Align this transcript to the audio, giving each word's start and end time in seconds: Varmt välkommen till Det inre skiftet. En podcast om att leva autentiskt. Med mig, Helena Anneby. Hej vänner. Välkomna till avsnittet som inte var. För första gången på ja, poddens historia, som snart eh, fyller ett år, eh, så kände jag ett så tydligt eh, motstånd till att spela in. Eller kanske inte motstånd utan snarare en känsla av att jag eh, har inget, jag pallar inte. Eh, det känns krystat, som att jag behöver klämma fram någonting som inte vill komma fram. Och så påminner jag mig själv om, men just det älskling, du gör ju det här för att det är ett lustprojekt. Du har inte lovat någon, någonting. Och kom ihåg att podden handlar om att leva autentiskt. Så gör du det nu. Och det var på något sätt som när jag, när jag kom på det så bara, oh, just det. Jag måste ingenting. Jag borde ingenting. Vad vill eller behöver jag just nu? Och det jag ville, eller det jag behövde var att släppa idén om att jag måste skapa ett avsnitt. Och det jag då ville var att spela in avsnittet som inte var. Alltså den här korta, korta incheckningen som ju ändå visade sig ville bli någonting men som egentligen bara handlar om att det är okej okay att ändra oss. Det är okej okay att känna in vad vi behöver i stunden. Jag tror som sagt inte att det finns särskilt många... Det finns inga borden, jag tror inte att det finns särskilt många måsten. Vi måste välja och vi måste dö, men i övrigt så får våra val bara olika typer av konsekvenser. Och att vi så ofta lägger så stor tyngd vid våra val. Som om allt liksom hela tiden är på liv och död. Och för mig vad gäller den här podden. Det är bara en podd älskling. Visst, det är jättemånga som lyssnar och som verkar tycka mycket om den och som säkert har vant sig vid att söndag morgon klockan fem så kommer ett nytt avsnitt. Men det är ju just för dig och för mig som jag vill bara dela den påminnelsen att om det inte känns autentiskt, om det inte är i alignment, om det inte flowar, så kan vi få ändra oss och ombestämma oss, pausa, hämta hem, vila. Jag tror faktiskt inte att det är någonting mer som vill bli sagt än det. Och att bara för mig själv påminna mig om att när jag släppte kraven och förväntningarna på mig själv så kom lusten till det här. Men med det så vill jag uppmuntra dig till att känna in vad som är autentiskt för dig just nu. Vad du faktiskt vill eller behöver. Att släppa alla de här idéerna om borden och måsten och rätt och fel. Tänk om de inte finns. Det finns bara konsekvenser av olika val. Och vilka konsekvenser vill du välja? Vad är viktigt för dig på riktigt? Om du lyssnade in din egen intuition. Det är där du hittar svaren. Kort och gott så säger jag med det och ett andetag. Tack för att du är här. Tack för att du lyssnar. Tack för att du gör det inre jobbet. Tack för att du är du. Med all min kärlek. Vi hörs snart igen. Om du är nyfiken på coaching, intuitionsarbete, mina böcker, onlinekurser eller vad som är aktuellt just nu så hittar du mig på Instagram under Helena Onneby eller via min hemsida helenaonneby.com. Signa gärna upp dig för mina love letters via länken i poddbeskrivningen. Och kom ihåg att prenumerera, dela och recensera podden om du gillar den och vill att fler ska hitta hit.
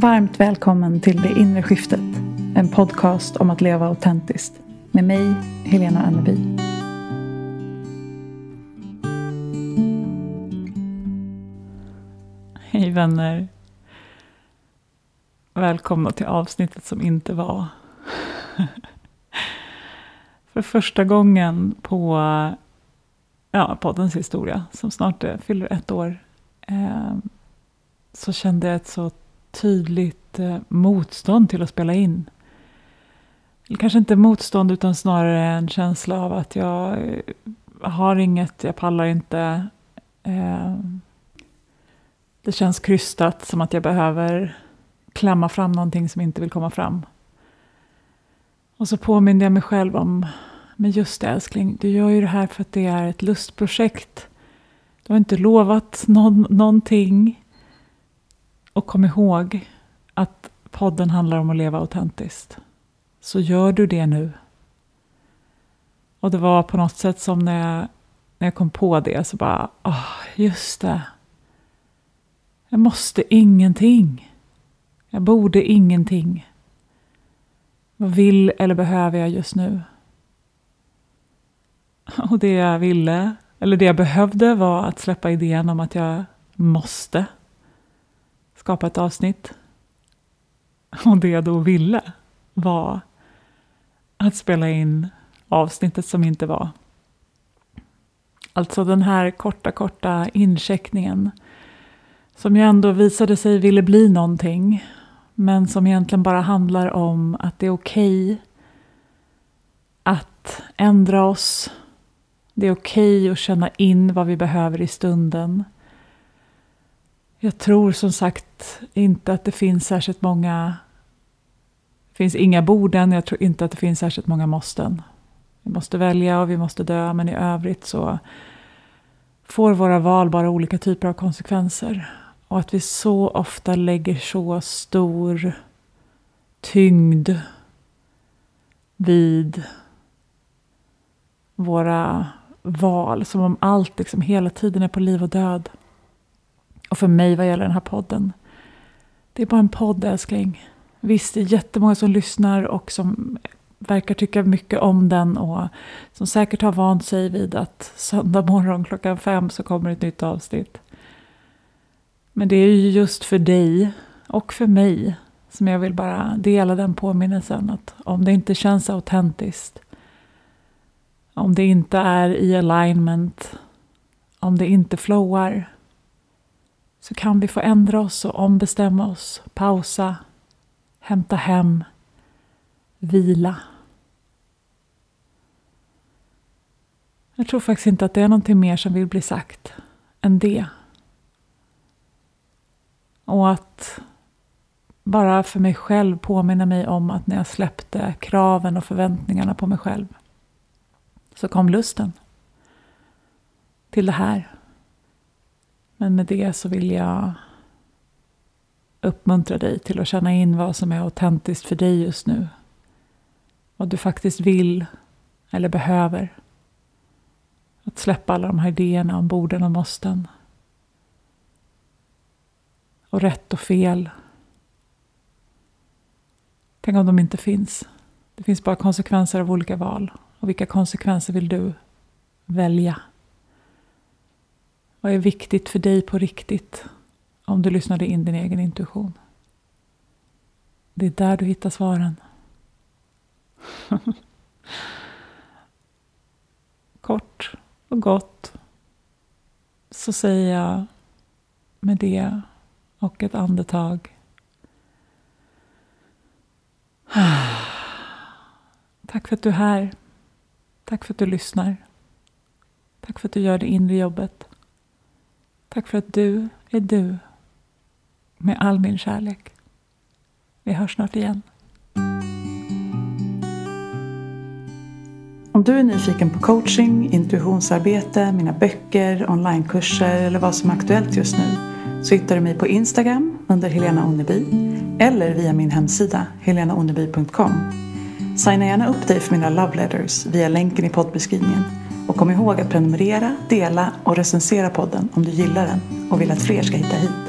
Varmt 0.00 0.40
välkommen 0.40 1.00
till 1.00 1.22
Det 1.22 1.40
inre 1.40 1.62
skiftet. 1.62 2.00
En 2.54 2.68
podcast 2.68 3.36
om 3.36 3.50
att 3.50 3.60
leva 3.60 3.86
autentiskt. 3.86 4.60
Med 4.90 5.04
mig, 5.04 5.34
Helena 5.64 6.02
Anneby. 6.02 6.36
Hej 12.60 12.90
vänner. 12.90 13.48
Välkomna 15.54 16.10
till 16.10 16.26
avsnittet 16.26 16.84
som 16.84 17.00
inte 17.00 17.34
var. 17.34 17.64
För 20.52 20.62
första 20.62 21.04
gången 21.04 21.74
på 21.82 22.16
ja, 23.50 23.78
poddens 23.80 24.16
historia, 24.16 24.64
som 24.72 24.90
snart 24.90 25.24
eh, 25.24 25.36
fyller 25.36 25.72
ett 25.72 25.90
år, 25.90 26.18
eh, 26.60 27.16
så 28.12 28.32
kände 28.32 28.66
jag 28.66 28.76
ett 28.76 28.88
så 28.88 29.10
tydligt 29.60 30.38
eh, 30.38 30.58
motstånd 30.68 31.50
till 31.50 31.62
att 31.62 31.68
spela 31.68 31.94
in. 31.94 32.30
Eller 33.68 33.78
kanske 33.78 33.98
inte 33.98 34.16
motstånd 34.16 34.72
utan 34.72 34.94
snarare 34.94 35.46
en 35.46 35.68
känsla 35.68 36.20
av 36.20 36.32
att 36.32 36.56
jag 36.56 36.98
eh, 36.98 37.20
har 37.80 38.16
inget, 38.16 38.64
jag 38.64 38.76
pallar 38.76 39.04
inte. 39.04 39.66
Eh, 40.22 40.74
det 42.42 42.52
känns 42.52 42.80
krystat, 42.80 43.44
som 43.44 43.60
att 43.60 43.72
jag 43.72 43.82
behöver 43.82 44.56
klämma 45.12 45.48
fram 45.48 45.72
någonting 45.72 46.08
som 46.08 46.20
inte 46.20 46.40
vill 46.40 46.50
komma 46.50 46.70
fram. 46.70 47.06
Och 48.76 48.88
så 48.88 48.96
påminner 48.96 49.44
jag 49.44 49.52
mig 49.52 49.62
själv 49.62 49.96
om, 49.96 50.26
men 50.76 50.90
just 50.90 51.20
det 51.20 51.26
älskling, 51.26 51.78
du 51.80 51.88
gör 51.88 52.08
ju 52.08 52.20
det 52.20 52.26
här 52.26 52.46
för 52.46 52.62
att 52.62 52.72
det 52.72 52.86
är 52.86 53.08
ett 53.08 53.22
lustprojekt. 53.22 54.28
Du 55.06 55.12
har 55.12 55.18
inte 55.18 55.36
lovat 55.36 56.04
någon, 56.06 56.46
någonting. 56.50 57.44
Och 58.76 58.86
kom 58.86 59.04
ihåg 59.04 59.68
att 60.14 60.50
podden 60.70 61.10
handlar 61.10 61.38
om 61.38 61.50
att 61.50 61.56
leva 61.56 61.78
autentiskt. 61.78 62.58
Så 63.20 63.40
gör 63.40 63.72
du 63.72 63.86
det 63.86 64.06
nu. 64.06 64.32
Och 66.20 66.30
det 66.30 66.38
var 66.38 66.62
på 66.62 66.76
något 66.76 66.96
sätt 66.96 67.20
som 67.20 67.38
när 67.38 67.58
jag, 67.58 67.88
när 68.38 68.46
jag 68.46 68.54
kom 68.54 68.70
på 68.70 69.00
det 69.00 69.26
så 69.26 69.36
bara, 69.36 69.70
oh, 69.82 70.06
just 70.34 70.80
det. 70.80 71.02
Jag 72.68 72.80
måste 72.80 73.34
ingenting. 73.34 74.32
Jag 75.08 75.22
borde 75.22 75.62
ingenting. 75.62 76.50
Vad 77.96 78.10
vill 78.10 78.52
eller 78.58 78.74
behöver 78.74 79.18
jag 79.18 79.28
just 79.28 79.54
nu? 79.54 79.80
Och 82.30 82.38
det 82.38 82.52
jag 82.52 82.78
ville, 82.78 83.36
eller 83.58 83.76
det 83.76 83.84
jag 83.84 83.96
behövde 83.96 84.54
var 84.54 84.84
att 84.84 84.98
släppa 84.98 85.30
idén 85.30 85.68
om 85.68 85.80
att 85.80 85.94
jag 85.94 86.24
måste 86.54 87.26
skapa 88.66 88.86
ett 88.86 88.98
avsnitt. 88.98 89.54
Och 91.04 91.18
det 91.18 91.28
jag 91.28 91.44
då 91.44 91.58
ville 91.58 92.02
var 92.54 93.00
att 94.16 94.36
spela 94.36 94.70
in 94.70 95.08
avsnittet 95.48 96.06
som 96.06 96.24
inte 96.24 96.46
var. 96.46 96.68
Alltså 98.52 98.84
den 98.84 99.02
här 99.02 99.30
korta, 99.30 99.72
korta 99.72 100.28
incheckningen 100.34 101.30
som 102.36 102.56
ju 102.56 102.62
ändå 102.62 102.92
visade 102.92 103.36
sig 103.36 103.58
ville 103.58 103.82
bli 103.82 104.08
någonting 104.08 104.84
men 105.34 105.68
som 105.68 105.86
egentligen 105.86 106.22
bara 106.22 106.40
handlar 106.40 106.90
om 106.90 107.36
att 107.40 107.58
det 107.58 107.66
är 107.66 107.70
okej 107.70 108.32
okay 108.32 108.36
att 110.02 110.62
ändra 110.76 111.24
oss. 111.24 111.70
Det 112.54 112.66
är 112.66 112.72
okej 112.72 113.20
okay 113.20 113.30
att 113.30 113.38
känna 113.38 113.68
in 113.68 114.14
vad 114.14 114.26
vi 114.26 114.36
behöver 114.36 114.80
i 114.80 114.86
stunden. 114.86 115.64
Jag 117.38 117.58
tror 117.58 117.92
som 117.92 118.12
sagt 118.12 118.80
inte 118.94 119.32
att 119.32 119.44
det 119.44 119.52
finns 119.52 119.86
särskilt 119.86 120.22
många... 120.22 120.76
Det 122.10 122.16
finns 122.16 122.34
inga 122.34 122.62
borden, 122.62 123.12
jag 123.12 123.24
tror 123.24 123.42
inte 123.42 123.64
att 123.64 123.70
det 123.70 123.76
finns 123.76 123.98
särskilt 123.98 124.26
många 124.26 124.46
måsten. 124.46 125.02
Vi 125.62 125.72
måste 125.72 125.98
välja 125.98 126.40
och 126.40 126.50
vi 126.50 126.56
måste 126.56 126.84
dö, 126.84 127.12
men 127.12 127.28
i 127.28 127.34
övrigt 127.34 127.84
så 127.84 128.18
får 129.44 129.72
våra 129.72 129.98
val 129.98 130.30
bara 130.30 130.50
olika 130.50 130.78
typer 130.78 131.08
av 131.08 131.12
konsekvenser. 131.12 132.10
Och 132.48 132.58
att 132.58 132.74
vi 132.74 132.80
så 132.80 133.28
ofta 133.28 133.74
lägger 133.74 134.14
så 134.14 134.60
stor 134.60 135.52
tyngd 136.60 137.30
vid 138.96 139.62
våra 141.54 142.26
val. 142.62 143.24
Som 143.24 143.40
om 143.40 143.56
allt 143.60 143.98
liksom 143.98 144.20
hela 144.20 144.50
tiden 144.50 144.82
är 144.82 144.88
på 144.88 145.00
liv 145.00 145.22
och 145.22 145.28
död. 145.28 145.68
Och 146.96 147.00
för 147.00 147.08
mig 147.08 147.36
vad 147.36 147.46
gäller 147.46 147.64
den 147.64 147.72
här 147.72 147.80
podden. 147.80 148.32
Det 149.32 149.42
är 149.42 149.46
bara 149.46 149.60
en 149.60 149.68
podd 149.68 150.04
älskling. 150.04 150.62
Visst, 151.00 151.34
det 151.34 151.40
är 151.40 151.52
jättemånga 151.52 151.94
som 151.94 152.10
lyssnar 152.10 152.62
och 152.62 152.92
som 152.92 153.38
verkar 153.78 154.14
tycka 154.14 154.42
mycket 154.42 154.80
om 154.80 155.08
den 155.08 155.36
och 155.36 155.68
som 156.12 156.26
säkert 156.26 156.62
har 156.62 156.72
vant 156.72 157.04
sig 157.04 157.28
vid 157.28 157.54
att 157.54 157.92
söndag 157.96 158.42
morgon 158.42 158.84
klockan 158.84 159.18
fem 159.18 159.50
så 159.50 159.62
kommer 159.62 159.90
ett 159.90 160.02
nytt 160.02 160.22
avsnitt. 160.22 160.78
Men 162.32 162.48
det 162.48 162.56
är 162.56 162.66
ju 162.66 162.90
just 162.90 163.24
för 163.24 163.38
dig 163.38 163.92
och 164.26 164.52
för 164.52 164.66
mig 164.66 165.16
som 165.50 165.68
jag 165.68 165.78
vill 165.78 165.94
bara 165.94 166.36
dela 166.38 166.74
den 166.74 166.94
påminnelsen 166.94 167.70
att 167.70 167.94
om 168.04 168.24
det 168.24 168.32
inte 168.32 168.54
känns 168.54 168.90
autentiskt, 168.90 169.78
om 171.34 171.54
det 171.54 171.64
inte 171.64 171.98
är 171.98 172.28
i 172.28 172.56
alignment, 172.56 173.58
om 174.40 174.58
det 174.58 174.66
inte 174.66 174.96
flowar, 174.96 175.75
så 177.08 177.14
kan 177.14 177.40
vi 177.40 177.48
få 177.48 177.60
ändra 177.60 178.00
oss 178.00 178.24
och 178.24 178.34
ombestämma 178.34 179.06
oss, 179.06 179.42
pausa, 179.54 180.16
hämta 181.00 181.36
hem, 181.36 181.84
vila. 182.98 183.56
Jag 187.34 187.48
tror 187.48 187.60
faktiskt 187.60 187.86
inte 187.86 188.04
att 188.04 188.14
det 188.14 188.22
är 188.22 188.28
någonting 188.28 188.60
mer 188.60 188.76
som 188.76 188.92
vill 188.92 189.06
bli 189.06 189.20
sagt 189.22 189.72
än 190.20 190.38
det. 190.38 190.66
Och 193.24 193.50
att 193.50 194.00
bara 195.04 195.42
för 195.42 195.60
mig 195.60 195.74
själv 195.74 196.18
påminna 196.18 196.66
mig 196.66 196.86
om 196.86 197.10
att 197.10 197.26
när 197.26 197.36
jag 197.36 197.46
släppte 197.46 198.14
kraven 198.20 198.76
och 198.76 198.84
förväntningarna 198.84 199.54
på 199.54 199.66
mig 199.66 199.78
själv 199.78 200.06
så 201.34 201.48
kom 201.48 201.68
lusten 201.68 202.12
till 203.90 204.06
det 204.06 204.12
här. 204.12 204.55
Men 205.96 206.14
med 206.14 206.26
det 206.26 206.52
så 206.52 206.68
vill 206.68 206.90
jag 206.90 207.32
uppmuntra 209.00 209.58
dig 209.58 209.78
till 209.78 210.00
att 210.00 210.08
känna 210.08 210.32
in 210.32 210.56
vad 210.56 210.76
som 210.76 210.92
är 210.92 211.00
autentiskt 211.00 211.66
för 211.66 211.76
dig 211.76 212.02
just 212.02 212.26
nu. 212.26 212.48
Vad 213.76 213.88
du 213.88 213.96
faktiskt 213.96 214.40
vill 214.40 214.86
eller 215.50 215.68
behöver. 215.68 216.38
Att 217.84 217.98
släppa 217.98 218.34
alla 218.34 218.46
de 218.46 218.58
här 218.58 218.68
idéerna 218.68 219.18
om 219.18 219.28
borden 219.28 219.62
och 219.62 219.70
måsten 219.70 220.28
och 223.10 223.20
rätt 223.20 223.52
och 223.52 223.60
fel. 223.60 224.10
Tänk 226.80 226.96
om 226.96 227.06
de 227.06 227.18
inte 227.18 227.36
finns. 227.36 227.88
Det 228.34 228.42
finns 228.42 228.64
bara 228.64 228.76
konsekvenser 228.76 229.40
av 229.40 229.50
olika 229.50 229.76
val. 229.76 230.10
Och 230.38 230.48
vilka 230.48 230.66
konsekvenser 230.66 231.32
vill 231.32 231.48
du 231.48 231.72
välja? 232.44 233.00
Vad 235.06 235.14
är 235.14 235.18
viktigt 235.18 235.68
för 235.68 235.78
dig 235.78 236.02
på 236.02 236.18
riktigt? 236.18 236.84
Om 237.44 237.62
du 237.62 237.70
lyssnade 237.70 238.06
in 238.06 238.24
din 238.24 238.34
egen 238.34 238.60
intuition. 238.60 239.12
Det 240.94 241.06
är 241.06 241.10
där 241.10 241.36
du 241.36 241.44
hittar 241.44 241.70
svaren. 241.70 242.16
Kort 247.00 247.54
och 247.88 248.00
gott 248.00 248.52
så 249.90 250.12
säger 250.12 250.54
jag 250.60 250.86
med 251.80 251.98
det 251.98 252.40
och 252.98 253.22
ett 253.22 253.34
andetag. 253.34 254.16
Tack 259.06 259.28
för 259.28 259.36
att 259.36 259.42
du 259.42 259.48
är 259.48 259.52
här. 259.52 259.94
Tack 260.84 261.04
för 261.04 261.14
att 261.14 261.18
du 261.18 261.26
lyssnar. 261.26 261.76
Tack 263.00 263.18
för 263.18 263.28
att 263.28 263.32
du 263.32 263.40
gör 263.40 263.58
det 263.58 263.66
inre 263.66 263.96
jobbet. 263.96 264.45
Tack 265.76 265.86
för 265.86 265.98
att 265.98 266.12
du 266.12 266.48
är 266.70 266.80
du. 266.80 267.16
Med 268.38 268.56
all 268.60 268.80
min 268.80 268.98
kärlek. 268.98 269.50
Vi 270.62 270.72
hörs 270.72 270.94
snart 270.94 271.16
igen. 271.16 271.42
Om 275.52 275.62
du 275.64 275.72
är 275.72 275.82
nyfiken 275.82 276.30
på 276.30 276.38
coaching, 276.38 277.12
intuitionsarbete, 277.12 278.32
mina 278.32 278.52
böcker, 278.52 279.30
onlinekurser 279.30 280.22
eller 280.22 280.38
vad 280.38 280.54
som 280.54 280.70
är 280.70 280.74
aktuellt 280.74 281.16
just 281.16 281.38
nu 281.38 281.44
så 282.02 282.14
hittar 282.14 282.34
du 282.34 282.40
mig 282.40 282.54
på 282.54 282.66
Instagram 282.66 283.38
under 283.46 283.68
Helena 283.68 284.06
Onneby 284.06 284.46
eller 284.98 285.34
via 285.34 285.52
min 285.52 285.70
hemsida 285.70 286.26
helenaonneby.com. 286.40 287.52
Signa 288.36 288.66
gärna 288.66 288.88
upp 288.88 289.06
dig 289.06 289.20
för 289.20 289.34
mina 289.34 289.50
love 289.50 289.76
letters 289.76 290.26
via 290.26 290.48
länken 290.48 290.84
i 290.84 290.88
poddbeskrivningen. 290.88 291.85
Och 292.06 292.16
kom 292.16 292.30
ihåg 292.30 292.60
att 292.60 292.70
prenumerera, 292.70 293.36
dela 293.48 293.92
och 294.04 294.16
recensera 294.16 294.70
podden 294.70 295.08
om 295.14 295.24
du 295.24 295.30
gillar 295.30 295.66
den 295.66 296.08
och 296.10 296.20
vill 296.20 296.30
att 296.30 296.42
fler 296.42 296.62
ska 296.62 296.76
hitta 296.76 296.96
hit. 296.96 297.25